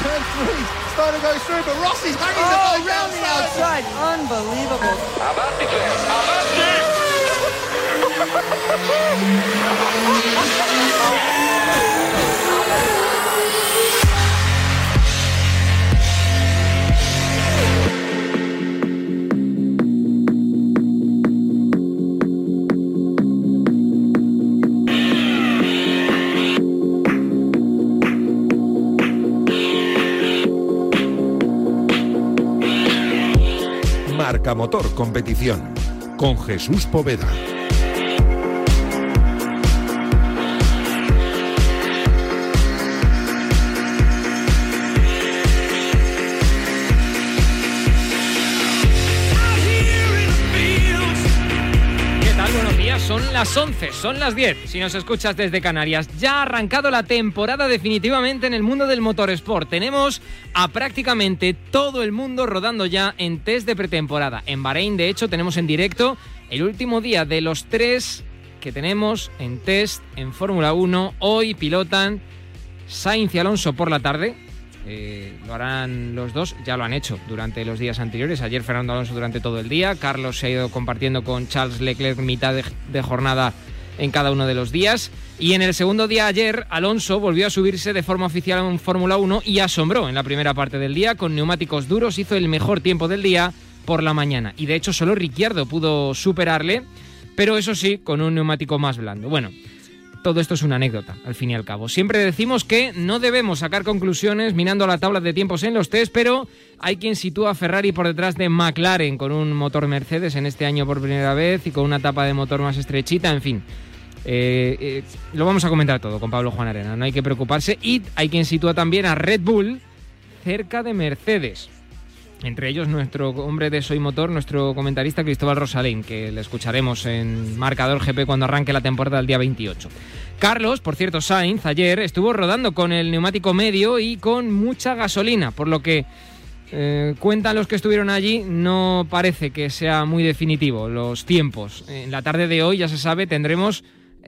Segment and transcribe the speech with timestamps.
[0.00, 0.64] turn three,
[0.96, 3.84] starting to go through, but Rossi's hanging oh, the bike round the outside.
[4.00, 4.96] Unbelievable.
[5.20, 5.66] Avanti,
[6.08, 6.66] Avanti!
[34.54, 35.74] Motor Competición
[36.16, 37.59] con Jesús Poveda.
[53.40, 56.10] Las 11, son las 10, si nos escuchas desde Canarias.
[56.18, 59.66] Ya ha arrancado la temporada definitivamente en el mundo del motorsport.
[59.66, 60.20] Tenemos
[60.52, 64.42] a prácticamente todo el mundo rodando ya en test de pretemporada.
[64.44, 66.18] En Bahrein, de hecho, tenemos en directo
[66.50, 68.24] el último día de los tres
[68.60, 71.14] que tenemos en test en Fórmula 1.
[71.20, 72.20] Hoy pilotan
[72.88, 74.36] Sainz y Alonso por la tarde,
[74.86, 78.40] eh, lo harán los dos, ya lo han hecho durante los días anteriores.
[78.40, 82.18] Ayer Fernando Alonso durante todo el día, Carlos se ha ido compartiendo con Charles Leclerc
[82.18, 83.52] mitad de, jornada
[83.98, 85.10] en cada uno de los días.
[85.38, 89.16] Y en el segundo día ayer, Alonso volvió a subirse de forma oficial en Fórmula
[89.16, 91.14] 1 y asombró en la primera parte del día.
[91.14, 93.52] Con neumáticos duros hizo el mejor tiempo del día
[93.84, 94.54] por la mañana.
[94.56, 96.82] Y de hecho solo Ricciardo pudo superarle,
[97.36, 99.28] pero eso sí, con un neumático más blando.
[99.28, 99.50] Bueno,
[100.22, 101.88] todo esto es una anécdota, al fin y al cabo.
[101.88, 106.12] Siempre decimos que no debemos sacar conclusiones mirando la tabla de tiempos en los test,
[106.12, 110.46] pero hay quien sitúa a Ferrari por detrás de McLaren con un motor Mercedes en
[110.46, 113.62] este año por primera vez y con una tapa de motor más estrechita, en fin.
[114.24, 117.78] Eh, eh, lo vamos a comentar todo con Pablo Juan Arena, no hay que preocuparse.
[117.82, 119.80] Y hay quien sitúa también a Red Bull
[120.44, 121.68] cerca de Mercedes.
[122.42, 127.58] Entre ellos nuestro hombre de Soy Motor, nuestro comentarista Cristóbal Rosalén, que le escucharemos en
[127.58, 129.90] Marcador GP cuando arranque la temporada el día 28.
[130.38, 135.50] Carlos, por cierto, Sainz ayer estuvo rodando con el neumático medio y con mucha gasolina,
[135.50, 136.06] por lo que
[136.72, 141.84] eh, cuentan los que estuvieron allí, no parece que sea muy definitivo los tiempos.
[141.88, 143.84] En la tarde de hoy, ya se sabe, tendremos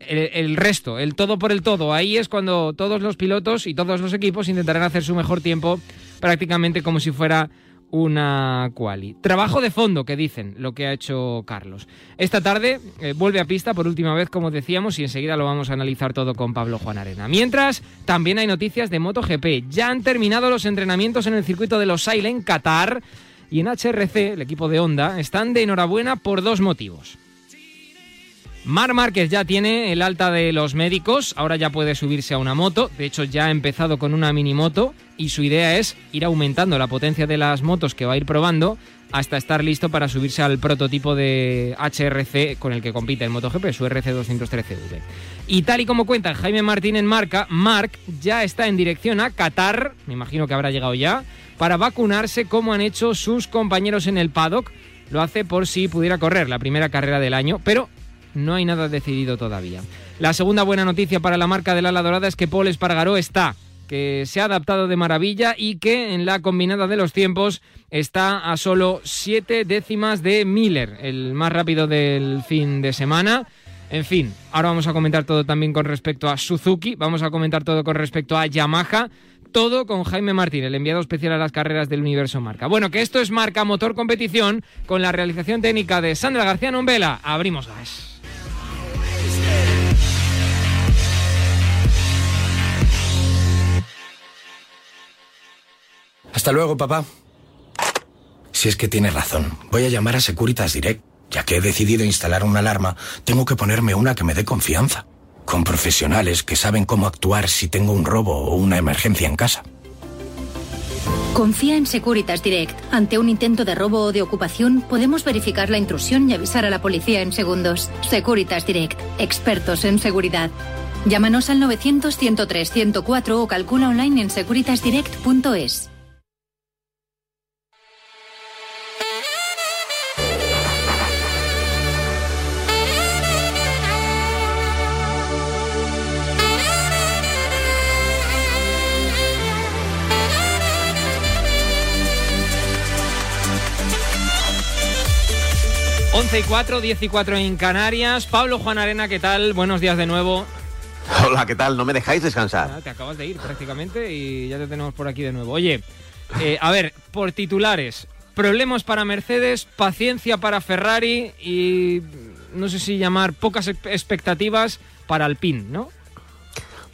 [0.07, 1.95] el, el, resto, el todo por el todo.
[1.95, 5.81] Ahí es cuando todos los pilotos y todos los equipos intentarán hacer su mejor tiempo
[6.21, 7.49] prácticamente como si fuera
[7.93, 9.15] una quali.
[9.21, 11.87] Trabajo de fondo, que dicen, lo que ha hecho Carlos.
[12.17, 15.71] Esta tarde eh, vuelve a pista por última vez, como decíamos, y enseguida lo vamos
[15.71, 17.29] a analizar todo con Pablo Juan Arena.
[17.29, 19.69] Mientras, también hay noticias de MotoGP.
[19.69, 23.03] Ya han terminado los entrenamientos en el circuito de Los Ailes en Qatar
[23.51, 27.19] y en HRC, el equipo de Honda, están de enhorabuena por dos motivos.
[28.65, 32.55] Mar Márquez ya tiene el alta de los médicos, ahora ya puede subirse a una
[32.55, 36.25] moto, de hecho ya ha empezado con una mini moto y su idea es ir
[36.25, 38.79] aumentando la potencia de las motos que va a ir probando
[39.11, 43.73] hasta estar listo para subirse al prototipo de HRC con el que compite el MotoGP,
[43.73, 45.01] su RC213V.
[45.49, 49.31] Y tal y como cuenta Jaime Martín en marca, Marc ya está en dirección a
[49.31, 51.25] Qatar, me imagino que habrá llegado ya,
[51.59, 54.71] para vacunarse como han hecho sus compañeros en el paddock.
[55.11, 57.91] Lo hace por si pudiera correr la primera carrera del año, pero
[58.35, 59.83] no hay nada decidido todavía.
[60.19, 63.55] La segunda buena noticia para la marca del ala dorada es que Paul Espargaró está
[63.93, 67.61] que se ha adaptado de maravilla y que en la combinada de los tiempos
[67.91, 73.47] está a solo siete décimas de Miller, el más rápido del fin de semana.
[73.91, 77.65] En fin, ahora vamos a comentar todo también con respecto a Suzuki, vamos a comentar
[77.65, 79.11] todo con respecto a Yamaha,
[79.53, 82.69] todo con Jaime Martín, el enviado especial a las carreras del Universo Marca.
[82.69, 87.21] Bueno, que esto es Marca Motor Competición con la realización técnica de Sandra García Nombela.
[87.23, 88.12] Abrimos gas.
[96.33, 97.05] Hasta luego, papá.
[98.53, 101.03] Si es que tienes razón, voy a llamar a Securitas Direct.
[101.31, 105.07] Ya que he decidido instalar una alarma, tengo que ponerme una que me dé confianza.
[105.47, 109.63] Con profesionales que saben cómo actuar si tengo un robo o una emergencia en casa.
[111.33, 112.79] Confía en Securitas Direct.
[112.93, 116.71] Ante un intento de robo o de ocupación, podemos verificar la intrusión y avisar a
[116.71, 117.91] la policía en segundos.
[118.09, 119.01] Securitas Direct.
[119.19, 120.51] Expertos en seguridad.
[121.07, 125.92] Llámanos al 900-103-104 o calcula online en securitasdirect.es.
[146.33, 148.25] 11 y 4, 10 y 4 en Canarias.
[148.25, 149.53] Pablo Juan Arena, ¿qué tal?
[149.53, 150.47] Buenos días de nuevo.
[151.27, 151.77] Hola, ¿qué tal?
[151.77, 152.71] No me dejáis descansar.
[152.75, 155.53] Ah, te acabas de ir prácticamente y ya te tenemos por aquí de nuevo.
[155.53, 155.83] Oye,
[156.41, 162.01] eh, a ver, por titulares, problemas para Mercedes, paciencia para Ferrari y
[162.55, 165.91] no sé si llamar pocas expectativas para Alpine, ¿no?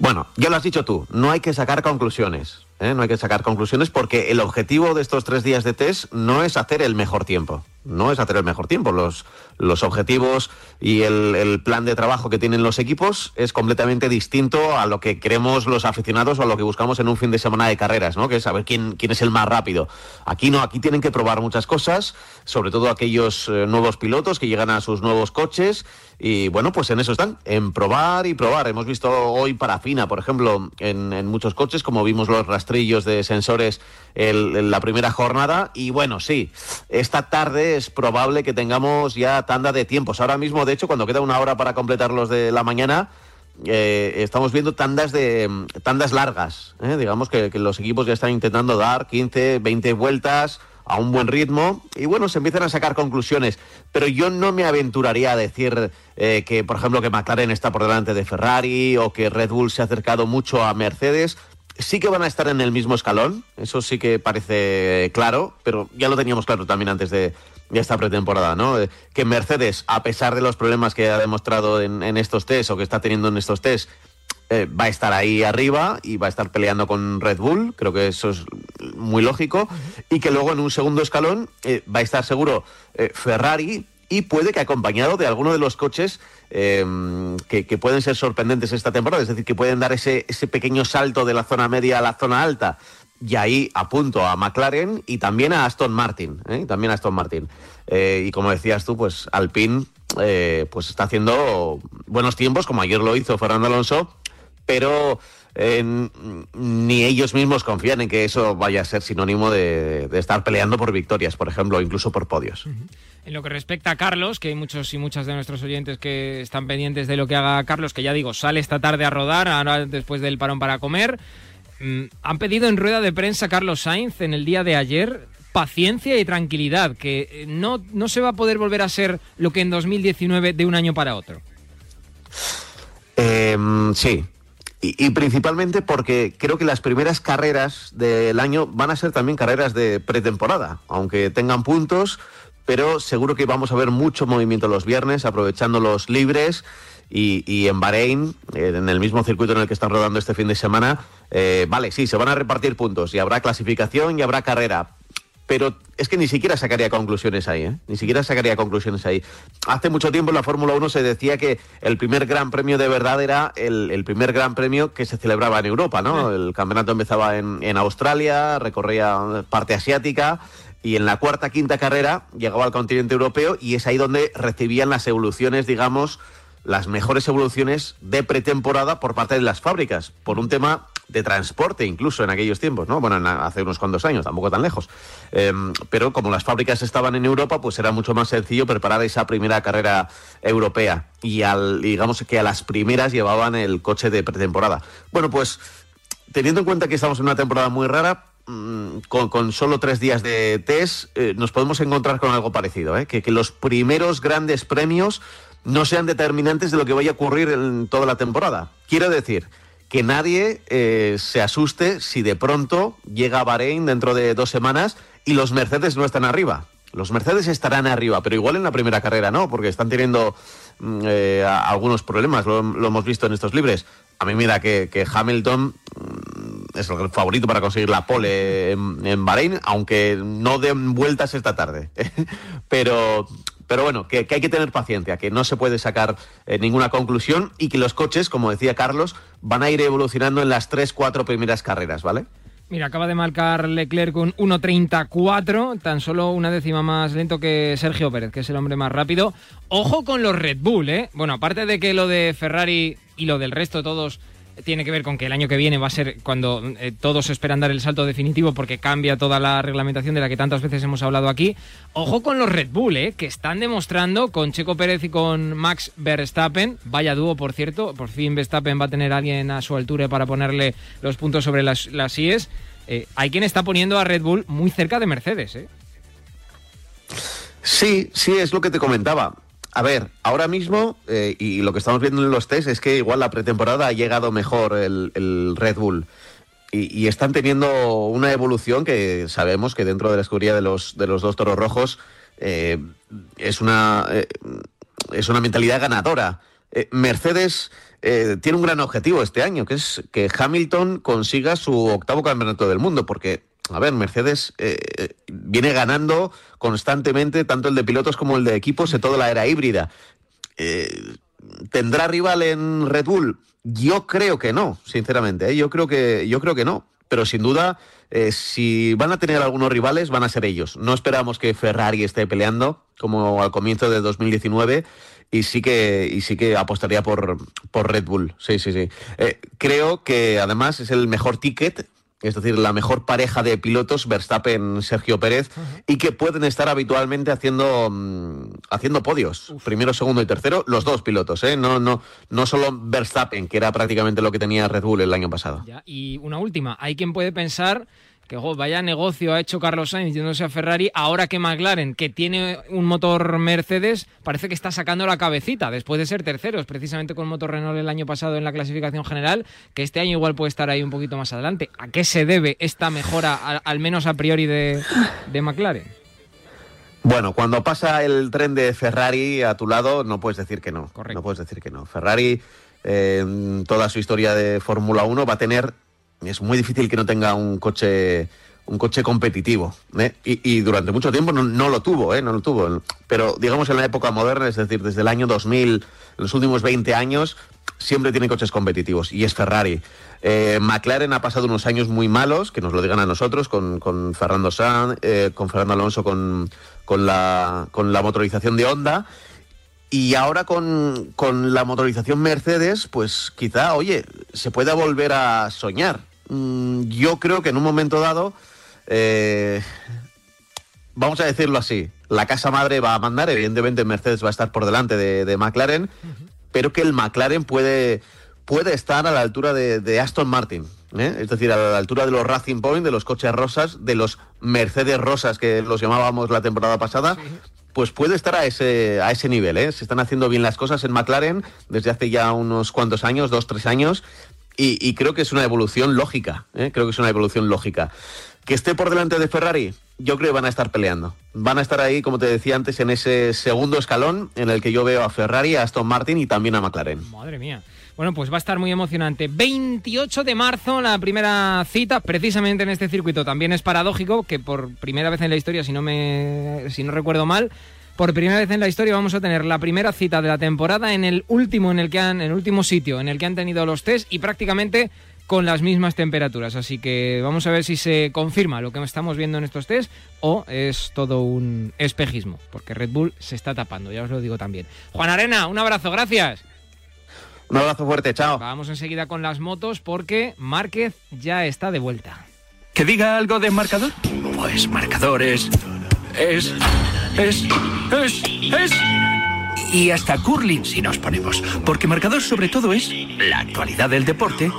[0.01, 2.67] Bueno, ya lo has dicho tú, no hay que sacar conclusiones.
[2.81, 2.95] ¿Eh?
[2.95, 6.45] No hay que sacar conclusiones porque el objetivo de estos tres días de test no
[6.45, 7.65] es hacer el mejor tiempo.
[7.85, 8.93] No es hacer el mejor tiempo.
[8.93, 9.25] Los,
[9.59, 10.51] los objetivos
[10.81, 15.19] y el, plan de trabajo que tienen los equipos es completamente distinto a lo que
[15.19, 18.17] queremos los aficionados o a lo que buscamos en un fin de semana de carreras,
[18.17, 18.29] ¿no?
[18.29, 19.89] Que es saber quién, quién es el más rápido.
[20.25, 22.15] Aquí no, aquí tienen que probar muchas cosas,
[22.45, 25.85] sobre todo aquellos eh, nuevos pilotos que llegan a sus nuevos coches
[26.21, 28.67] y bueno, pues en eso están, en probar y probar.
[28.67, 33.81] Hemos visto hoy parafina, por ejemplo, en, muchos coches, como vimos los rastrillos de sensores
[34.17, 35.71] en la primera jornada.
[35.75, 36.51] Y bueno, sí,
[36.89, 40.21] esta tarde es probable que tengamos ya tanda de tiempos.
[40.21, 43.09] Ahora mismo, de hecho, cuando queda una hora para completar los de la mañana,
[43.65, 45.51] eh, estamos viendo tandas de
[45.83, 46.77] tandas largas.
[46.81, 46.97] ¿eh?
[46.97, 51.27] Digamos que, que los equipos ya están intentando dar 15, 20 vueltas a un buen
[51.27, 53.59] ritmo y bueno, se empiezan a sacar conclusiones.
[53.91, 57.83] Pero yo no me aventuraría a decir eh, que, por ejemplo, que McLaren está por
[57.83, 61.39] delante de Ferrari o que Red Bull se ha acercado mucho a Mercedes.
[61.79, 65.89] Sí que van a estar en el mismo escalón, eso sí que parece claro, pero
[65.97, 67.35] ya lo teníamos claro también antes de,
[67.73, 68.77] esta pretemporada, ¿no?
[69.13, 72.83] Que Mercedes, a pesar de los problemas que ha demostrado en, estos test o que
[72.83, 73.91] está teniendo en estos test,
[74.51, 77.93] eh, va a estar ahí arriba y va a estar peleando con Red Bull, creo
[77.93, 78.45] que eso es
[78.97, 79.69] muy lógico,
[80.09, 84.23] y que luego en un segundo escalón eh, va a estar seguro eh, Ferrari y
[84.23, 86.19] puede que acompañado de alguno de los coches
[86.49, 91.27] em, que, pueden ser sorprendentes esta temporada, es decir, que pueden dar ese pequeño salto
[91.27, 92.79] de la zona media a la zona alta.
[93.21, 97.49] Y ahí apunto a McLaren y también a Aston Martin, también a Aston Martin.
[97.91, 99.85] y como decías tú, pues Alpine
[100.71, 104.15] pues está haciendo buenos tiempos, como ayer lo hizo Fernando Alonso,
[104.67, 105.19] pero
[105.61, 105.83] eh,
[106.55, 110.93] ni ellos mismos confían en que eso vaya a ser sinónimo de, estar peleando por
[110.93, 112.67] victorias, por ejemplo, incluso por podios.
[113.25, 116.41] En lo que respecta a Carlos, que hay muchos y muchas de nuestros oyentes que
[116.43, 119.49] están pendientes de lo que haga Carlos, que ya digo, sale esta tarde a rodar,
[119.49, 121.19] ahora después del parón para comer.
[121.81, 126.19] Mm, han pedido en rueda de prensa Carlos Sainz en el día de ayer paciencia
[126.19, 129.61] y tranquilidad, que eh, no, no se va a poder volver a ser lo que
[129.61, 131.41] en 2019 de un año para otro.
[133.17, 134.25] Em, sí,
[134.81, 139.75] y, principalmente porque creo que las primeras carreras del año van a ser también carreras
[139.75, 142.21] de pretemporada, aunque tengan puntos,
[142.65, 146.65] pero seguro que vamos a ver mucho movimiento los viernes, aprovechando los libres.
[147.11, 150.55] Y, en Bahrein, en el mismo circuito en el que están rodando este fin de
[150.55, 154.97] semana, eh, vale, sí, se van a repartir puntos y habrá clasificación y habrá carrera,
[155.47, 157.79] pero es que ni siquiera sacaría conclusiones ahí, ¿eh?
[157.87, 159.23] ni siquiera sacaría conclusiones ahí.
[159.67, 162.89] Hace mucho tiempo en la Fórmula 1 se decía que el primer gran premio de
[162.89, 166.31] verdad era el, primer gran premio que se celebraba en Europa, ¿no?
[166.31, 170.41] El campeonato empezaba en, en Australia, recorría parte asiática
[170.83, 174.91] y en la cuarta, quinta carrera llegaba al continente europeo y es ahí donde recibían
[174.91, 176.21] las evoluciones, digamos,
[176.65, 181.87] las mejores evoluciones de pretemporada por parte de las fábricas, por un tema de transporte
[181.87, 183.01] incluso en aquellos tiempos, ¿no?
[183.01, 184.89] Bueno, hace unos cuantos años, tampoco tan lejos.
[185.33, 189.27] Em, pero como las fábricas estaban en Europa, pues era mucho más sencillo preparar esa
[189.27, 190.09] primera carrera
[190.43, 191.07] europea.
[191.23, 194.83] Y al, digamos que a las primeras llevaban el coche de pretemporada.
[195.11, 195.61] Bueno, pues
[196.33, 200.23] teniendo en cuenta que estamos en una temporada muy rara, mm, con, solo tres días
[200.23, 203.07] de test, eh, nos podemos encontrar con algo parecido, ¿eh?
[203.07, 205.23] que, que los primeros grandes premios
[205.65, 208.71] no sean determinantes de lo que vaya a ocurrir en toda la temporada.
[208.89, 209.49] Quiero decir,
[209.89, 214.97] que nadie eh, se asuste si de pronto llega a Bahrein dentro de dos semanas
[215.25, 216.67] y los Mercedes no están arriba.
[216.93, 220.35] Los Mercedes estarán arriba, pero igual en la primera carrera no, porque están teniendo
[220.79, 223.85] mm, eh, algunos problemas, lo, hemos visto en estos libres.
[224.19, 229.25] A mí que, que Hamilton mm, es el favorito para conseguir la pole en, en
[229.25, 231.91] Bahrein, aunque no den vueltas esta tarde.
[232.69, 233.29] pero,
[233.69, 237.53] pero bueno, que, hay que tener paciencia, que no se puede sacar eh, ninguna conclusión
[237.59, 241.25] y que los coches, como decía Carlos, van a ir evolucionando en las tres, cuatro
[241.25, 242.25] primeras carreras, ¿vale?
[242.71, 248.11] Mira, acaba de marcar Leclerc con 1.34, tan solo una décima más lento que Sergio
[248.11, 249.33] Pérez, que es el hombre más rápido.
[249.69, 251.09] Ojo con los Red Bull, ¿eh?
[251.15, 254.21] Bueno, aparte de que lo de Ferrari y lo del resto todos
[254.65, 257.31] tiene que ver con que el año que viene va a ser cuando eh, todos
[257.31, 260.83] esperan dar el salto definitivo porque cambia toda la reglamentación de la que tantas veces
[260.83, 261.57] hemos hablado aquí.
[261.93, 265.93] Ojo con los Red Bull, eh, que están demostrando con Checo Pérez y con Max
[265.97, 269.77] Verstappen, vaya dúo por cierto, por fin Verstappen va a tener a alguien a su
[269.77, 272.49] altura para ponerle los puntos sobre las, las IES.
[272.87, 275.59] Eh, hay quien está poniendo a Red Bull muy cerca de Mercedes.
[277.63, 279.35] Sí, sí, es lo que te comentaba
[279.79, 282.97] a ver, ahora mismo, eh, y lo que estamos viendo en los test es que
[282.97, 286.07] igual la pretemporada ha llegado mejor el, Red Bull.
[286.73, 291.07] Y, están teniendo una evolución que sabemos que dentro de la escudería de los, de
[291.07, 292.01] los dos toros rojos
[292.39, 292.79] eh,
[293.37, 294.27] es, una, eh,
[295.13, 296.41] es una mentalidad ganadora.
[296.91, 297.71] Mercedes
[298.01, 302.81] tiene un gran objetivo este año, que es que Hamilton consiga su octavo campeonato del
[302.81, 308.45] mundo, porque, a ver, Mercedes eh, viene ganando constantemente tanto el de pilotos como el
[308.45, 309.91] de equipos en toda la era híbrida.
[310.57, 311.17] Eh,
[311.71, 313.39] ¿Tendrá rival en Red Bull?
[313.63, 315.51] Yo creo que no, sinceramente.
[315.51, 315.57] ¿eh?
[315.57, 316.87] Yo creo que yo creo que no.
[317.09, 317.79] Pero sin duda,
[318.11, 320.77] eh, si van a tener algunos rivales, van a ser ellos.
[320.77, 324.85] No esperamos que Ferrari esté peleando como al comienzo de 2019
[325.31, 327.39] y sí que y sí que apostaría por,
[327.71, 328.35] por Red Bull.
[328.39, 328.91] Sí, sí, sí.
[329.17, 331.89] Eh, creo que además es el mejor ticket
[332.23, 335.51] es decir, la mejor pareja de pilotos, Verstappen, Sergio Pérez,
[335.87, 341.03] y que pueden estar habitualmente haciendo, mm, haciendo podios, primero, segundo y tercero, los dos
[341.03, 341.57] pilotos, ¿eh?
[341.57, 345.31] no, no, no solo Verstappen, que era prácticamente lo que tenía Red Bull el año
[345.31, 345.63] pasado.
[345.67, 347.87] Ya, y una última, hay quien puede pensar
[348.29, 352.59] que vaya negocio ha hecho Carlos Sainz yéndose a Ferrari, ahora que McLaren, que tiene
[352.69, 357.27] un motor Mercedes, parece que está sacando la cabecita después de ser terceros, precisamente con
[357.27, 360.69] motor Renault el año pasado en la clasificación general, que este año igual puede estar
[360.69, 361.71] ahí un poquito más adelante.
[361.79, 364.83] ¿A qué se debe esta mejora, al, al menos a priori, de,
[365.33, 365.85] de McLaren?
[367.03, 370.91] Bueno, cuando pasa el tren de Ferrari a tu lado, no puedes decir que no.
[370.93, 371.19] Correcto.
[371.19, 371.87] No puedes decir que no.
[371.87, 372.43] Ferrari,
[372.85, 375.73] eh, en toda su historia de Fórmula 1, va a tener.
[376.25, 378.29] Es muy difícil que no tenga un coche
[378.69, 379.75] un coche competitivo.
[379.99, 380.13] ¿eh?
[380.25, 382.23] Y, durante mucho tiempo no, lo tuvo, ¿eh?
[382.23, 382.83] no lo tuvo.
[383.07, 385.83] Pero digamos en la época moderna, es decir, desde el año 2000, en
[386.17, 387.37] los últimos 20 años,
[387.79, 389.81] siempre tiene coches competitivos y es Ferrari.
[390.21, 393.81] Eh, McLaren ha pasado unos años muy malos, que nos lo digan a nosotros, con,
[393.81, 396.51] con Fernando Sanz, eh, con Fernando Alonso, con,
[396.85, 399.07] con, la, con la motorización de Honda.
[399.91, 404.05] Y ahora con, con la motorización Mercedes, pues quizá, oye,
[404.35, 406.01] se pueda volver a soñar.
[406.29, 408.35] Mm, yo creo que en un momento dado,
[408.87, 409.63] eh,
[410.95, 414.53] vamos a decirlo así, la casa madre va a mandar, evidentemente Mercedes va a estar
[414.53, 415.89] por delante de, de McLaren,
[416.53, 418.03] pero que el McLaren puede,
[418.45, 420.67] puede estar a la altura de, de Aston Martin.
[420.97, 421.17] ¿eh?
[421.19, 424.19] Es decir, a la altura de los Racing Point, de los coches rosas, de los
[424.41, 427.17] Mercedes rosas que los llamábamos la temporada pasada.
[427.79, 429.57] Pues puede estar a ese, a ese nivel.
[429.57, 429.71] ¿eh?
[429.71, 433.47] Se están haciendo bien las cosas en McLaren desde hace ya unos cuantos años, dos,
[433.47, 434.03] tres años,
[434.57, 436.47] y, creo que es una evolución lógica.
[436.55, 436.73] ¿eh?
[436.75, 437.93] Creo que es una evolución lógica.
[438.45, 441.15] Que esté por delante de Ferrari, yo creo que van a estar peleando.
[441.35, 444.73] Van a estar ahí, como te decía antes, en ese segundo escalón en el que
[444.73, 447.09] yo veo a Ferrari, a Aston Martin y también a McLaren.
[447.13, 447.63] Madre mía.
[447.99, 449.27] Bueno, pues va a estar muy emocionante.
[449.27, 453.25] 28 de marzo, la primera cita, precisamente en este circuito.
[453.25, 456.93] También es paradójico que por primera vez en la historia, si no me, si no
[456.93, 457.51] recuerdo mal,
[457.97, 460.95] por primera vez en la historia vamos a tener la primera cita de la temporada
[460.95, 463.35] en el último en el que han, en el último sitio en el que han
[463.35, 464.93] tenido los test y prácticamente
[465.27, 466.55] con las mismas temperaturas.
[466.55, 469.91] Así que vamos a ver si se confirma lo que estamos viendo en estos test
[470.21, 474.39] o es todo un espejismo, porque Red Bull se está tapando, ya os lo digo
[474.39, 474.67] también.
[474.93, 476.45] Juan Arena, un abrazo, gracias.
[477.49, 478.39] Un abrazo fuerte, chao.
[478.39, 482.27] Vamos enseguida con las motos porque Márquez ya está de vuelta.
[482.75, 483.91] ¿Que diga algo de marcador?
[484.37, 485.49] Pues marcador es.
[486.19, 486.55] Es.
[487.17, 487.45] Es.
[487.91, 488.23] Es.
[488.53, 488.73] Es.
[489.73, 491.43] Y hasta curling si nos ponemos.
[491.65, 494.51] Porque marcador sobre todo es la actualidad del deporte.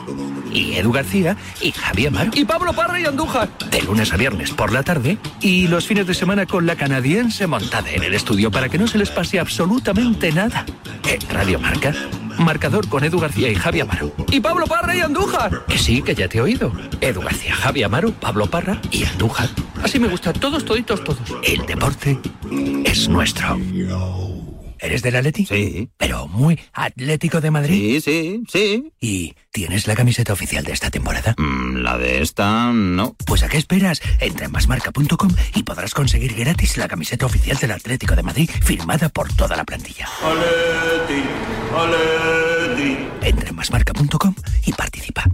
[0.51, 2.31] Y Edu García y Javier Amaro.
[2.33, 3.49] Y Pablo Parra y Andújar.
[3.69, 5.17] De lunes a viernes por la tarde.
[5.41, 8.87] Y los fines de semana con la canadiense montada en el estudio para que no
[8.87, 10.65] se les pase absolutamente nada.
[11.07, 11.93] En Radio Marca.
[12.39, 14.11] Marcador con Edu García y Javi Amaro.
[14.31, 15.65] Y Pablo Parra y Andújar.
[15.67, 16.71] Que sí, que ya te he oído.
[17.01, 19.49] Edu García, Javi Amaro, Pablo Parra y Andújar.
[19.83, 21.19] Así me gusta, todos, toditos, todos.
[21.43, 22.19] El deporte
[22.85, 23.57] es nuestro.
[24.79, 25.45] ¿Eres del Atleti?
[25.45, 25.89] Sí.
[25.97, 28.01] Pero muy atlético de Madrid.
[28.01, 28.93] Sí, sí, sí.
[28.99, 31.35] ¿Y tienes la camiseta oficial de esta temporada?
[31.37, 33.15] Mm, la de esta, no.
[33.25, 34.01] Pues ¿a qué esperas?
[34.19, 39.09] Entra en masmarca.com y podrás conseguir gratis la camiseta oficial del Atlético de Madrid firmada
[39.09, 40.07] por toda la plantilla.
[40.23, 41.23] Aleti,
[41.75, 42.97] Aleti.
[43.21, 45.25] Entra en masmarca.com y participa.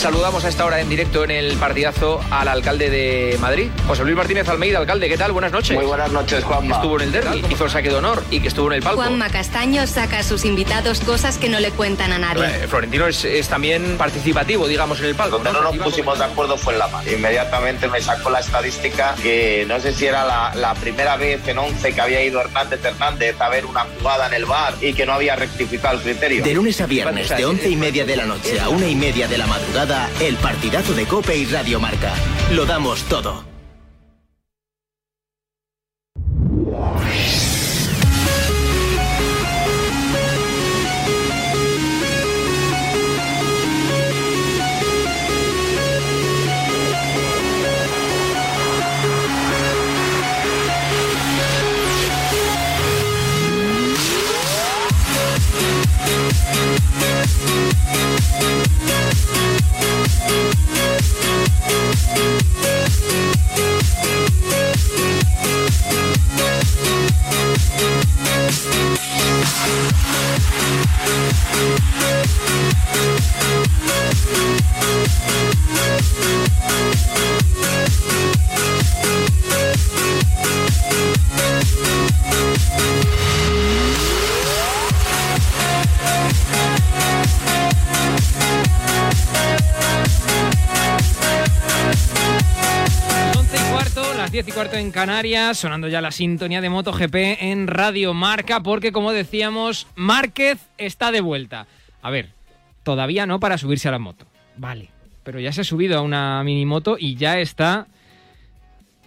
[0.00, 4.16] Saludamos a esta hora en directo en el partidazo al alcalde de Madrid, José Luis
[4.16, 5.30] Martínez Almeida, alcalde, ¿qué tal?
[5.32, 5.76] Buenas noches.
[5.76, 6.76] Muy buenas noches, Juanma.
[6.76, 9.02] Estuvo en el derby, hizo el saque de honor y que estuvo en el palco.
[9.02, 12.46] Juanma Castaño saca a sus invitados cosas que no le cuentan a nadie.
[12.46, 15.36] Eh, Florentino es, es también participativo, digamos, en el palco.
[15.36, 17.12] Donde no nos pusimos de acuerdo fue en la mano.
[17.12, 21.58] Inmediatamente me sacó la estadística que no sé si era la, la primera vez en
[21.58, 25.04] 11 que había ido Hernández Hernández a ver una jugada en el bar y que
[25.04, 26.42] no había rectificado el criterio.
[26.42, 29.28] De lunes a viernes, de once y media de la noche a una y media
[29.28, 29.89] de la madrugada,
[30.20, 32.12] el partidazo de Cope y Radio Marca.
[32.52, 33.49] Lo damos todo.
[94.48, 99.86] Cuarto en Canarias, sonando ya la sintonía de MotoGP en Radio Marca, porque como decíamos,
[99.94, 101.66] Márquez está de vuelta.
[102.00, 102.30] A ver,
[102.82, 104.88] todavía no para subirse a la moto, vale,
[105.24, 107.86] pero ya se ha subido a una minimoto y ya está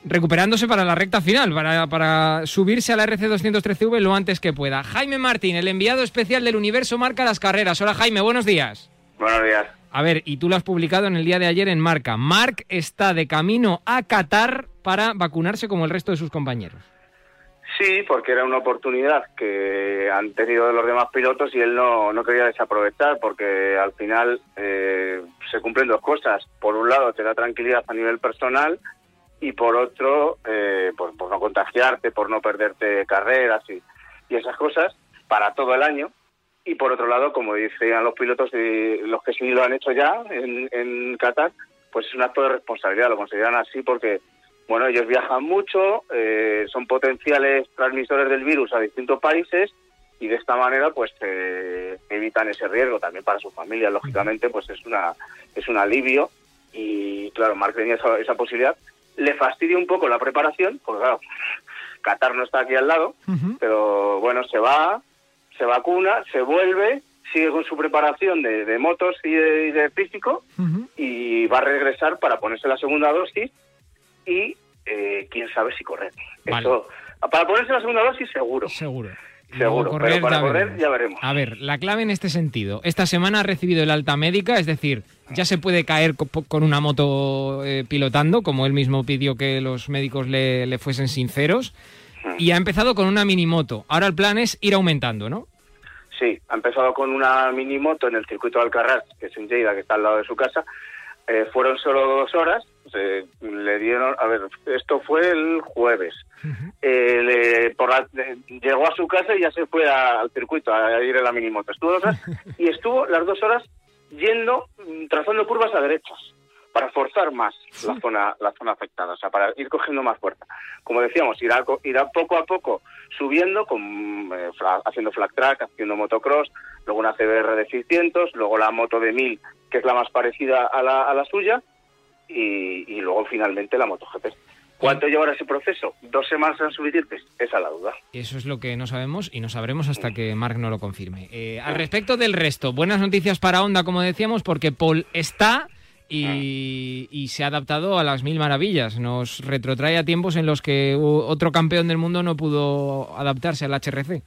[0.05, 4.83] recuperándose para la recta final, para, para subirse a la RC213V lo antes que pueda.
[4.83, 7.81] Jaime Martín, el enviado especial del Universo Marca las Carreras.
[7.81, 8.89] Hola Jaime, buenos días.
[9.17, 9.65] Buenos días.
[9.95, 12.17] A ver, y tú lo has publicado en el día de ayer en Marca.
[12.17, 16.81] Marc está de camino a Qatar para vacunarse como el resto de sus compañeros.
[17.77, 22.23] Sí, porque era una oportunidad que han tenido los demás pilotos y él no, no
[22.23, 25.21] quería desaprovechar porque al final eh,
[25.51, 26.43] se cumplen dos cosas.
[26.59, 28.79] Por un lado, te da tranquilidad a nivel personal
[29.41, 33.79] y por otro, eh, por, por no contagiarte, por no perderte carreras y,
[34.27, 34.95] y esas cosas
[35.27, 36.12] para todo el año
[36.65, 39.91] y por otro lado, como decían los pilotos y los que sí lo han hecho
[39.91, 41.51] ya en, en Qatar,
[41.91, 44.22] pues es un acto de responsabilidad, lo consideran así porque,
[44.67, 49.72] bueno, ellos viajan mucho, eh, son potenciales transmisores del virus a distintos países
[50.20, 54.70] y de esta manera pues eh, evitan ese riesgo también para su familia, lógicamente pues
[54.70, 55.14] es una
[55.53, 56.29] es un alivio
[56.72, 58.75] y claro, Marc tenía esa, esa posibilidad,
[59.18, 61.20] le fastidia un poco la preparación, porque claro,
[62.01, 63.16] Qatar no está aquí al lado,
[63.59, 65.01] pero bueno, se va,
[65.57, 70.44] se vacuna, se vuelve, sigue con su preparación de, de motos y de, de físico
[70.98, 73.51] y va a regresar para ponerse la segunda dosis
[74.25, 76.11] y eh, quién sabe si correr.
[76.46, 76.87] Eso,
[77.31, 78.70] para ponerse la segunda dosis seguro.
[78.70, 79.09] Seguro.
[79.57, 80.81] Seguro, correr, pero para ya correr veremos.
[80.81, 81.20] ya veremos.
[81.22, 82.81] A ver, la clave en este sentido.
[82.83, 86.63] Esta semana ha recibido el alta médica, es decir, ya se puede caer co- con
[86.63, 91.75] una moto eh, pilotando, como él mismo pidió que los médicos le, le fuesen sinceros.
[92.38, 93.86] Y ha empezado con una minimoto.
[93.88, 95.48] Ahora el plan es ir aumentando, ¿no?
[96.20, 99.48] Sí, ha empezado con una mini moto en el circuito de Alcarrás, que es en
[99.48, 100.64] Lleida, que está al lado de su casa.
[101.27, 102.64] Eh, fueron solo dos horas.
[102.92, 106.14] se- le dieron, a ver, esto fue el jueves.
[106.81, 110.29] Eh, le- por la- eh, llegó a su casa y ya se fue a- al
[110.29, 111.72] circuito a, ir en la mini moto.
[111.72, 112.22] Estuvo dos horas
[112.59, 113.64] y estuvo las dos horas
[114.12, 116.20] yendo, mm, trazando curvas a derechas
[116.74, 117.55] para forzar más
[117.86, 120.46] la zona la zona afectada, o sea, para ir cogiendo más fuerza.
[120.83, 122.81] Como decíamos, irá, irá poco a poco
[123.18, 123.79] subiendo, con,
[124.33, 126.51] eh, fla- haciendo flat track, haciendo motocross,
[126.86, 130.66] luego una CBR de 600, luego la moto de 1000, que es la más parecida
[130.66, 131.62] a la, a la suya,
[132.27, 134.27] y, y luego finalmente la MotoGP.
[134.77, 135.94] ¿Cuánto llevará ese proceso?
[136.01, 137.16] ¿Dos semanas en subirte?
[137.40, 137.94] Esa es la duda.
[138.12, 141.29] Eso es lo que no sabemos y no sabremos hasta que Mark no lo confirme.
[141.31, 145.68] Eh, al respecto del resto, buenas noticias para Honda, como decíamos, porque Paul está
[146.13, 148.99] y, y se ha adaptado a las mil maravillas.
[148.99, 153.73] Nos retrotrae a tiempos en los que otro campeón del mundo no pudo adaptarse al
[153.73, 154.21] HRC.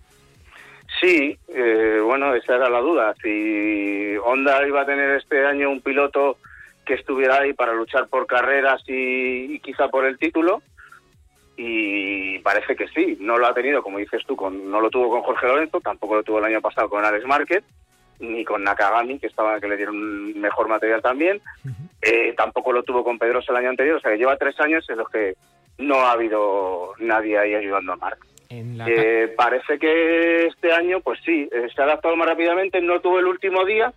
[1.00, 3.14] Sí, eh, bueno, esa era la duda.
[3.22, 6.38] Si Honda iba a tener este año un piloto
[6.84, 10.62] que estuviera ahí para luchar por carreras y, y quizá por el título,
[11.56, 13.16] y parece que sí.
[13.20, 16.16] No lo ha tenido, como dices tú, con, no lo tuvo con Jorge Lorenzo, tampoco
[16.16, 17.64] lo tuvo el año pasado con Alex Márquez,
[18.20, 21.40] ni con Nakagami, que estaba que le dieron mejor material también.
[22.02, 24.88] Eh, tampoco lo tuvo con Pedrosa el año anterior, o sea que lleva tres años
[24.88, 25.34] en los que
[25.78, 28.24] no ha habido nadie ahí ayudando a Marc.
[28.48, 33.18] Eh, parece que este año, pues sí, eh, se ha adaptado más rápidamente, no tuvo
[33.18, 33.92] el último día,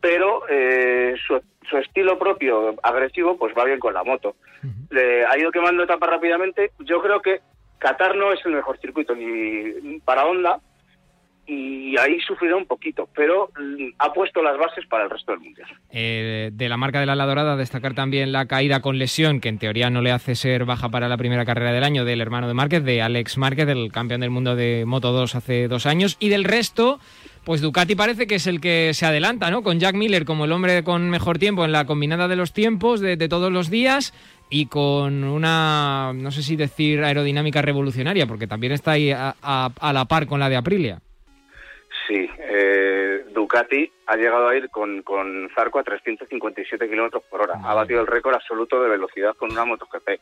[0.00, 4.34] pero eh, su, su estilo propio, agresivo, pues va bien con la moto.
[4.90, 6.72] Le ha ido quemando etapas rápidamente.
[6.80, 7.40] Yo creo que
[7.78, 10.60] Qatar no es el mejor circuito ni para Honda
[11.46, 15.40] y ahí sufrirá un poquito, pero mm, ha puesto las bases para el resto del
[15.40, 15.68] mundial.
[15.90, 19.48] Eh, de la marca de la Ala Dorada, destacar también la caída con lesión, que
[19.48, 22.48] en teoría no le hace ser baja para la primera carrera del año, del hermano
[22.48, 26.16] de Márquez, de Alex Márquez, el campeón del mundo de Moto 2 hace dos años.
[26.20, 27.00] Y del resto,
[27.44, 29.62] pues Ducati parece que es el que se adelanta, ¿no?
[29.62, 33.00] Con Jack Miller como el hombre con mejor tiempo en la combinada de los tiempos
[33.00, 34.14] de, de todos los días
[34.48, 39.92] y con una, no sé si decir aerodinámica revolucionaria, porque también está ahí a- a
[39.92, 41.00] la par con la de Aprilia.
[42.06, 47.60] Sí, eh, Ducati ha llegado a ir con, con Zarco a 357 kilómetros por hora.
[47.64, 50.20] Ha batido el récord absoluto de velocidad con una MotoGP.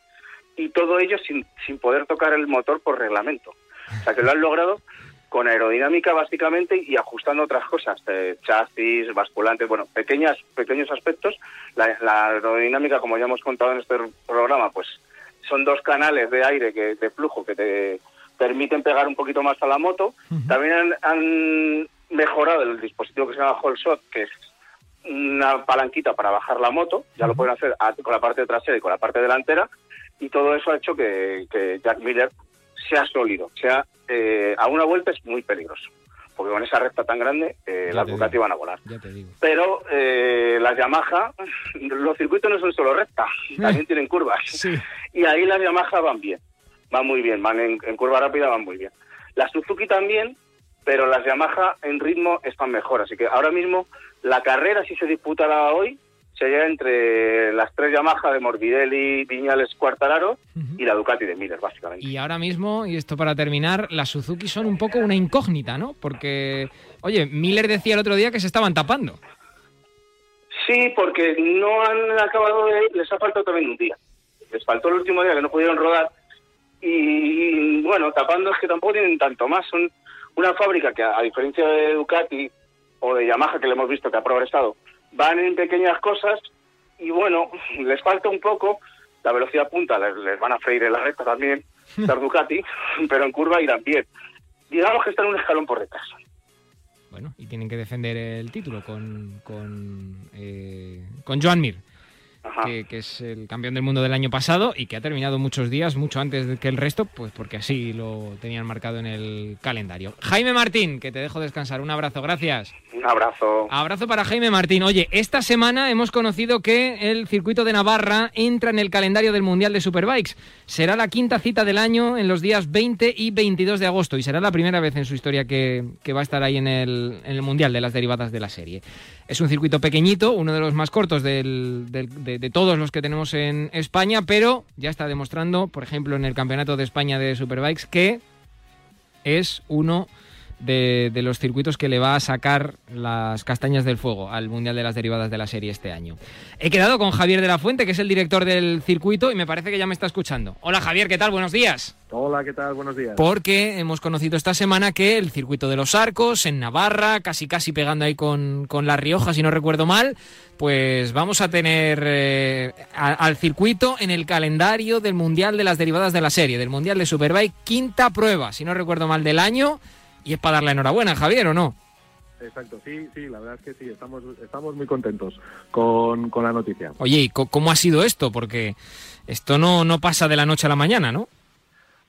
[0.57, 3.51] Y todo ello sin, sin poder tocar el motor por reglamento.
[3.51, 4.81] O sea que lo han logrado
[5.31, 11.39] con aerodinámica básicamente y ajustando otras cosas, eh, chasis, basculantes, bueno, pequeñas, pequeños aspectos.
[11.77, 14.89] La, la aerodinámica, como ya hemos contado en este programa, pues
[15.49, 18.01] son dos canales de aire que, de flujo que te
[18.41, 20.15] permiten pegar un poquito más a la moto.
[20.49, 24.31] También han, han mejorado el dispositivo que se llama Whole Shot, que es
[25.05, 28.81] una palanquita para bajar la moto, ya lo pueden hacer con la parte trasera y
[28.81, 29.69] con la parte delantera,
[30.19, 32.31] y todo eso ha hecho que, que Jack Miller
[32.89, 35.91] sea sólido, sea eh, a una vuelta es muy peligroso,
[36.35, 38.43] porque con esa recta tan grande eh, las Ducati digo.
[38.43, 38.79] van a volar.
[39.39, 41.33] Pero eh, las Yamaha,
[41.81, 43.27] los circuitos no son solo recta,
[43.61, 44.67] también tienen curvas.
[45.13, 46.41] Y ahí las Yamaha van bien,
[46.91, 48.91] van muy bien, van en, en curva rápida, van muy bien.
[49.35, 50.37] Las Suzuki también,
[50.85, 53.03] pero las Yamaha en ritmo están mejor.
[53.03, 53.87] Así que ahora mismo
[54.23, 55.99] la carrera, si se disputara hoy,
[56.35, 60.39] sería entre las tres Yamaha de Morbidelli, Viñales, Cuartararo
[60.79, 62.07] y la Ducati de Miller, básicamente.
[62.07, 65.95] Y ahora mismo, y esto para terminar, las Suzuki son un poco una incógnita, ¿no?
[66.01, 66.69] Porque,
[67.03, 69.19] oye, Miller decía el otro día que se estaban tapando.
[70.67, 72.89] Sí, porque no han acabado de...
[72.95, 73.97] Les ha faltado también un día.
[74.51, 76.09] Les faltó el último día que no pudieron rodar.
[76.81, 79.67] Y bueno, tapando es que tampoco tienen tanto más.
[79.69, 79.91] Son
[80.37, 82.51] una fábrica que, a diferencia de Ducati
[83.01, 84.77] o de Yamaha, que le hemos visto que ha progresado,
[85.13, 86.41] van en pequeñas cosas
[86.99, 88.79] y bueno, les falta un poco.
[89.23, 91.63] La velocidad punta les, les van a freír en la recta también,
[91.97, 92.61] las Ducati,
[93.09, 94.07] pero en curva irán bien.
[94.71, 96.07] Digamos que están un escalón por detrás.
[97.11, 101.75] Bueno, y tienen que defender el título con, con, eh, con Joan Mir,
[102.65, 105.71] que, que es el campeón del mundo del año pasado y que ha terminado muchos
[105.71, 110.15] días, mucho antes que el resto, pues porque así lo tenían marcado en el calendario.
[110.21, 111.81] Jaime Martín, que te dejo descansar.
[111.81, 112.73] Un abrazo, gracias.
[112.93, 113.69] Un abrazo.
[113.71, 114.83] Abrazo para Jaime Martín.
[114.83, 119.43] Oye, esta semana hemos conocido que el circuito de Navarra entra en el calendario del
[119.43, 120.37] Mundial de Superbikes.
[120.67, 124.23] Será la quinta cita del año en los días 20 y 22 de agosto y
[124.23, 127.21] será la primera vez en su historia que, que va a estar ahí en el,
[127.25, 128.83] en el Mundial de las derivadas de la serie.
[129.29, 133.03] Es un circuito pequeñito, uno de los más cortos del- del- de, todos los que
[133.03, 137.37] tenemos en España, pero ya está demostrando, por ejemplo, en el Campeonato de España de
[137.37, 138.21] Superbikes, que
[139.25, 140.09] es uno
[140.61, 144.77] de, de los circuitos que le va a sacar las castañas del fuego al Mundial
[144.77, 146.17] de las Derivadas de la serie este año.
[146.59, 149.47] He quedado con Javier de la Fuente, que es el director del circuito, y me
[149.47, 150.57] parece que ya me está escuchando.
[150.61, 151.31] Hola Javier, ¿qué tal?
[151.31, 151.97] Buenos días.
[152.11, 152.75] Hola, ¿qué tal?
[152.75, 153.15] Buenos días.
[153.17, 157.73] Porque hemos conocido esta semana que el circuito de los arcos en Navarra, casi casi
[157.73, 160.17] pegando ahí con, con La Rioja, si no recuerdo mal,
[160.57, 165.79] pues vamos a tener eh, a- al circuito en el calendario del Mundial de las
[165.79, 169.39] Derivadas de la serie, del Mundial de Superbike, quinta prueba, si no recuerdo mal, del
[169.39, 169.81] año.
[170.25, 171.75] Y es para darle enhorabuena, Javier, ¿o no?
[172.41, 175.39] Exacto, sí, sí, la verdad es que sí, estamos, estamos muy contentos
[175.71, 176.93] con, con la noticia.
[176.99, 178.33] Oye, ¿y cómo ha sido esto?
[178.33, 178.77] Porque
[179.27, 181.29] esto no, no pasa de la noche a la mañana, ¿no?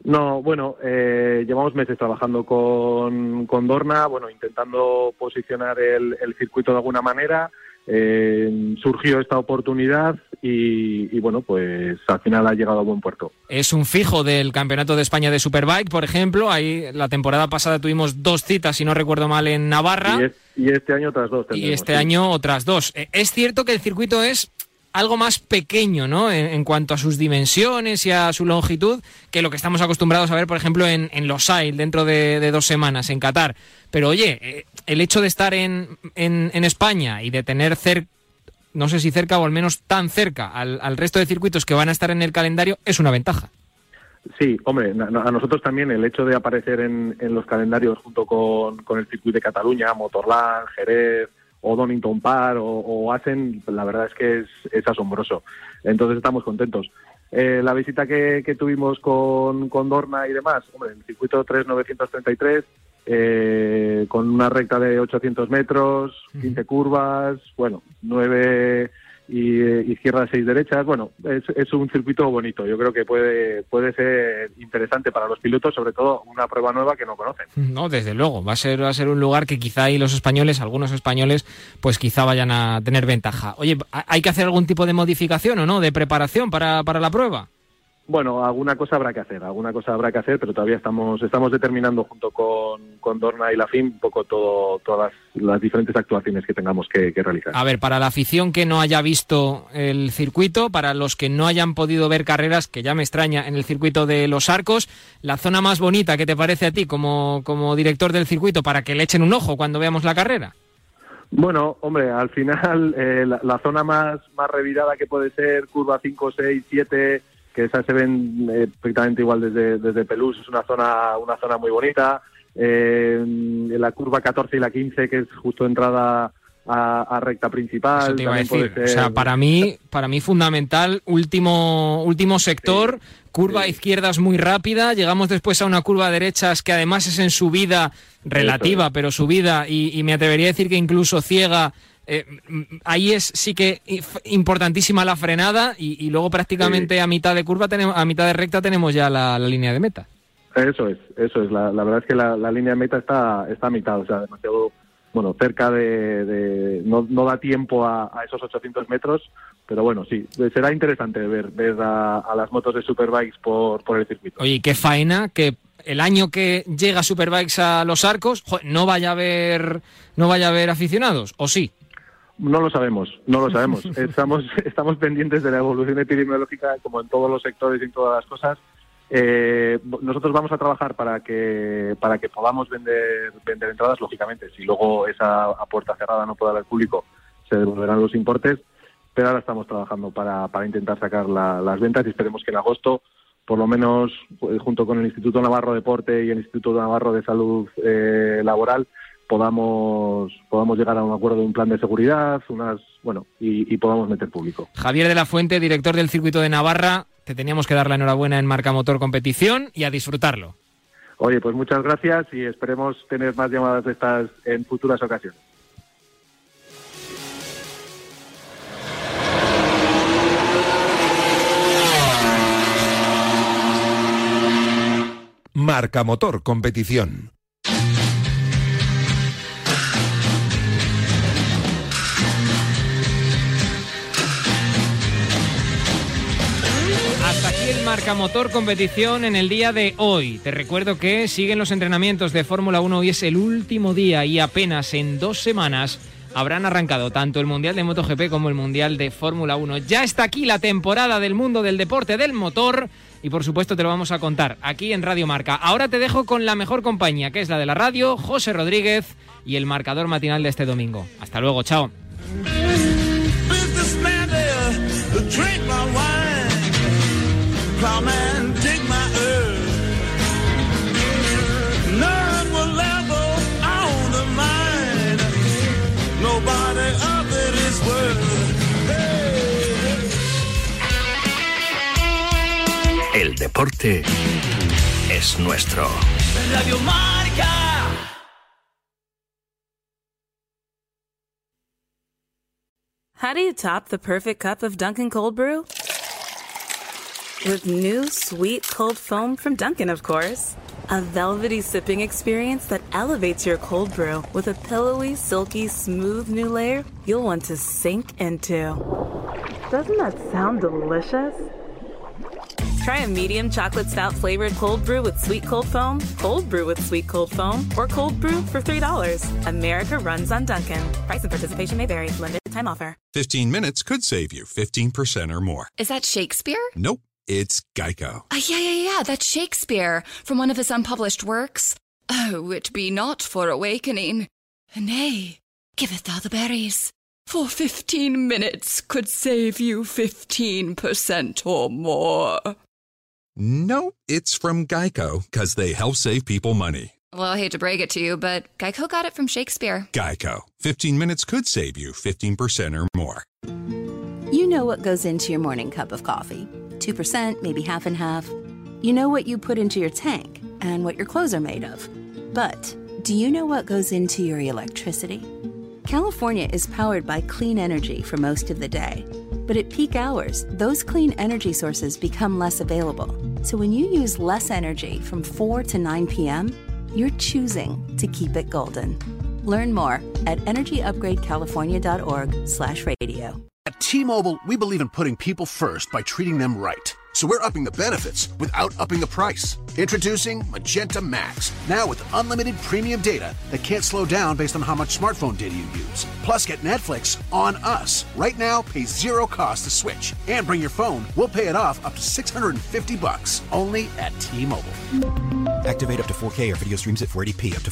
[0.03, 6.71] No, bueno, eh, llevamos meses trabajando con, con Dorna, bueno, intentando posicionar el, el circuito
[6.71, 7.51] de alguna manera.
[7.87, 13.31] Eh, surgió esta oportunidad y, y, bueno, pues al final ha llegado a buen puerto.
[13.49, 16.51] Es un fijo del Campeonato de España de Superbike, por ejemplo.
[16.51, 20.17] Ahí la temporada pasada tuvimos dos citas, si no recuerdo mal, en Navarra.
[20.19, 21.97] Y, es- y este año otras dos y este sí.
[21.97, 22.91] año otras dos.
[22.95, 24.51] Eh, Es cierto que el circuito es
[24.93, 26.31] algo más pequeño, ¿no?
[26.31, 29.01] En, cuanto a sus dimensiones y a su longitud,
[29.31, 32.51] que lo que estamos acostumbrados a ver, por ejemplo, en, en Los Ailes dentro de,
[32.51, 33.55] dos semanas, en Qatar.
[33.89, 38.07] Pero oye, eh, el hecho de estar en, en, España y de tener cerca,
[38.73, 41.73] no sé si cerca o al menos tan cerca al, al resto de circuitos que
[41.73, 43.49] van a estar en el calendario, es una ventaja.
[44.39, 48.77] Sí, hombre, a nosotros también el hecho de aparecer en, en los calendarios junto con,
[48.83, 51.29] con el circuito de Cataluña, Motorland, Jerez
[51.61, 55.43] o Donington Park o, o Assen, la verdad es que es, es asombroso.
[55.83, 56.89] Entonces estamos contentos.
[57.31, 62.65] Eh, la visita que, que tuvimos con, con Dorna y demás, hombre, el circuito 3933,
[63.05, 68.91] eh, con una recta de 800 metros, 15 curvas, bueno, 9
[69.27, 70.85] y eh, izquierda, 6 derechas.
[70.85, 71.11] Bueno,
[71.55, 72.65] es, un circuito bonito.
[72.65, 76.95] Yo creo que puede, puede ser interesante para los pilotos, sobre todo una prueba nueva
[76.95, 77.45] que no conocen.
[77.55, 78.43] No, desde luego.
[78.43, 81.45] Va a ser, va a ser un lugar que quizá ahí los españoles, algunos españoles,
[81.79, 83.55] pues quizá vayan a tener ventaja.
[83.57, 85.79] Oye, ¿ha- ¿hay que hacer algún tipo de modificación o no?
[85.79, 87.47] ¿De preparación para, para la prueba?
[88.11, 91.49] Bueno, alguna cosa habrá que hacer, alguna cosa habrá que hacer, pero todavía estamos estamos
[91.49, 96.45] determinando junto con, con Dorna y la FIM un poco todo, todas las, diferentes actuaciones
[96.45, 97.55] que tengamos que, que realizar.
[97.55, 101.47] A ver, para la afición que no haya visto el circuito, para los que no
[101.47, 104.89] hayan podido ver carreras, que ya me extraña, en el circuito de los arcos,
[105.21, 108.81] la zona más bonita que te parece a ti como, como director del circuito para
[108.81, 110.53] que le echen un ojo cuando veamos la carrera.
[111.29, 115.97] Bueno, hombre, al final eh, la, la zona más, más revirada que puede ser curva
[116.03, 117.21] 5, 6, 7,
[117.53, 121.57] que esas se ven eh, perfectamente igual desde, desde Pelús, es una zona, una zona
[121.57, 122.21] muy bonita.
[122.55, 123.23] Eh,
[123.77, 126.31] la curva 14 y la 15, que es justo entrada
[126.67, 128.03] a, a recta principal.
[128.03, 128.73] Eso te iba a decir.
[128.83, 132.99] O sea, para mí, para mí fundamental, último, último sector,
[133.31, 137.19] curva izquierda es muy rápida, llegamos después a una curva a derechas que además es
[137.19, 137.91] en subida
[138.25, 141.73] relativa, pero subida, y, y me atrevería a decir que incluso ciega.
[142.07, 142.25] Eh,
[142.83, 143.81] ahí es sí que
[144.25, 148.33] importantísima la frenada y, y luego prácticamente a mitad de curva tenemos, a mitad de
[148.33, 150.07] recta tenemos ya la, la línea de meta.
[150.55, 151.51] Eso es, eso es.
[151.51, 154.05] La, la verdad es que la, la línea de meta está, está a mitad, o
[154.05, 154.71] sea, demasiado,
[155.13, 156.25] bueno, cerca de...
[156.25, 159.21] de- no, no da tiempo a, a esos 800 metros,
[159.65, 163.99] pero bueno, sí, será interesante ver, ver a, a las motos de Superbikes por, por
[163.99, 164.41] el circuito.
[164.41, 169.11] Oye, qué faena que el año que llega Superbikes a los arcos, no vaya a
[169.13, 169.81] haber,
[170.17, 171.71] no vaya a haber aficionados, ¿o sí?
[172.41, 173.85] No lo sabemos, no lo sabemos.
[173.97, 178.17] estamos, estamos pendientes de la evolución epidemiológica, como en todos los sectores y en todas
[178.21, 178.57] las cosas.
[179.09, 184.49] Eh, nosotros vamos a trabajar para que para que podamos vender vender entradas, lógicamente.
[184.51, 187.05] Si luego esa a puerta cerrada no puede haber público,
[187.49, 188.59] se devolverán los importes.
[189.13, 192.57] Pero ahora estamos trabajando para, para intentar sacar la- las ventas y esperemos que en
[192.57, 193.01] agosto,
[193.45, 194.09] por lo menos
[194.49, 198.39] eh, junto con el Instituto Navarro de Deporte y el Instituto Navarro de Salud eh,
[198.45, 198.87] Laboral,
[199.31, 203.77] podamos podamos llegar a un acuerdo de un plan de seguridad, unas bueno y, y
[203.77, 204.67] podamos meter público.
[204.75, 208.39] Javier de la Fuente, director del circuito de Navarra, te teníamos que dar la enhorabuena
[208.39, 210.55] en Marca Motor Competición y a disfrutarlo.
[211.15, 215.39] Oye, pues muchas gracias y esperemos tener más llamadas de estas en futuras ocasiones.
[225.53, 227.31] Marca Motor Competición.
[237.91, 240.39] Marca Motor Competición en el día de hoy.
[240.41, 242.99] Te recuerdo que siguen los entrenamientos de Fórmula 1.
[242.99, 245.99] Hoy es el último día y apenas en dos semanas
[246.33, 249.79] habrán arrancado tanto el Mundial de MotoGP como el Mundial de Fórmula 1.
[249.79, 252.87] Ya está aquí la temporada del mundo del deporte del motor
[253.21, 255.55] y por supuesto te lo vamos a contar aquí en Radio Marca.
[255.55, 259.17] Ahora te dejo con la mejor compañía, que es la de la radio, José Rodríguez
[259.45, 261.05] y el marcador matinal de este domingo.
[261.19, 261.91] Hasta luego, chao.
[267.81, 269.65] Plowman, dig my earth.
[271.99, 273.25] None will ever
[273.79, 275.19] own the mine.
[276.21, 278.21] Nobody of it is worth.
[283.15, 284.03] El deporte
[285.09, 285.87] es nuestro.
[286.53, 287.49] Radio Marca.
[293.15, 295.65] How do you top the perfect cup of Dunkin' Cold Brew?
[297.43, 300.55] With new sweet cold foam from Dunkin', of course.
[300.91, 306.49] A velvety sipping experience that elevates your cold brew with a pillowy, silky, smooth new
[306.49, 308.75] layer you'll want to sink into.
[309.71, 311.33] Doesn't that sound delicious?
[312.83, 316.79] Try a medium chocolate stout flavored cold brew with sweet cold foam, cold brew with
[316.85, 319.47] sweet cold foam, or cold brew for $3.
[319.47, 320.91] America runs on Dunkin'.
[321.07, 322.09] Price and participation may vary.
[322.19, 322.95] Limited time offer.
[323.13, 325.67] 15 minutes could save you 15% or more.
[325.77, 326.61] Is that Shakespeare?
[326.75, 327.01] Nope,
[327.31, 328.23] it's Geico.
[328.29, 331.75] Ah, yeah, yeah, yeah, that's Shakespeare from one of his unpublished works.
[332.09, 334.27] Oh, it be not for awakening.
[334.75, 335.39] Nay,
[335.77, 336.91] giveth thou the berries.
[337.27, 342.39] For 15 minutes could save you 15% or more.
[343.37, 346.93] No, it's from Geico because they help save people money.
[347.13, 349.87] Well, I hate to break it to you, but Geico got it from Shakespeare.
[349.93, 350.41] Geico.
[350.59, 353.23] 15 minutes could save you 15% or more.
[354.33, 356.47] You know what goes into your morning cup of coffee
[356.81, 358.29] 2%, maybe half and half.
[358.81, 361.87] You know what you put into your tank and what your clothes are made of.
[362.33, 365.23] But do you know what goes into your electricity?
[365.85, 369.05] California is powered by clean energy for most of the day.
[369.47, 373.15] But at peak hours, those clean energy sources become less available.
[373.43, 376.55] So when you use less energy from 4 to 9 p.m.,
[376.95, 378.97] you're choosing to keep it golden.
[379.43, 383.29] Learn more at energyupgradecalifornia.org slash radio.
[383.29, 383.50] At
[383.81, 386.95] T-Mobile, we believe in putting people first by treating them right.
[387.13, 389.57] So we're upping the benefits without upping the price.
[389.75, 394.75] Introducing Magenta Max, now with unlimited premium data that can't slow down based on how
[394.75, 396.05] much smartphone data you use.
[396.23, 398.05] Plus, get Netflix on us.
[398.15, 400.13] Right now, pay zero cost to switch.
[400.27, 403.41] And bring your phone, we'll pay it off up to 650 bucks.
[403.51, 404.71] Only at T-Mobile.
[405.65, 407.71] Activate up to 4K or video streams at 480p up to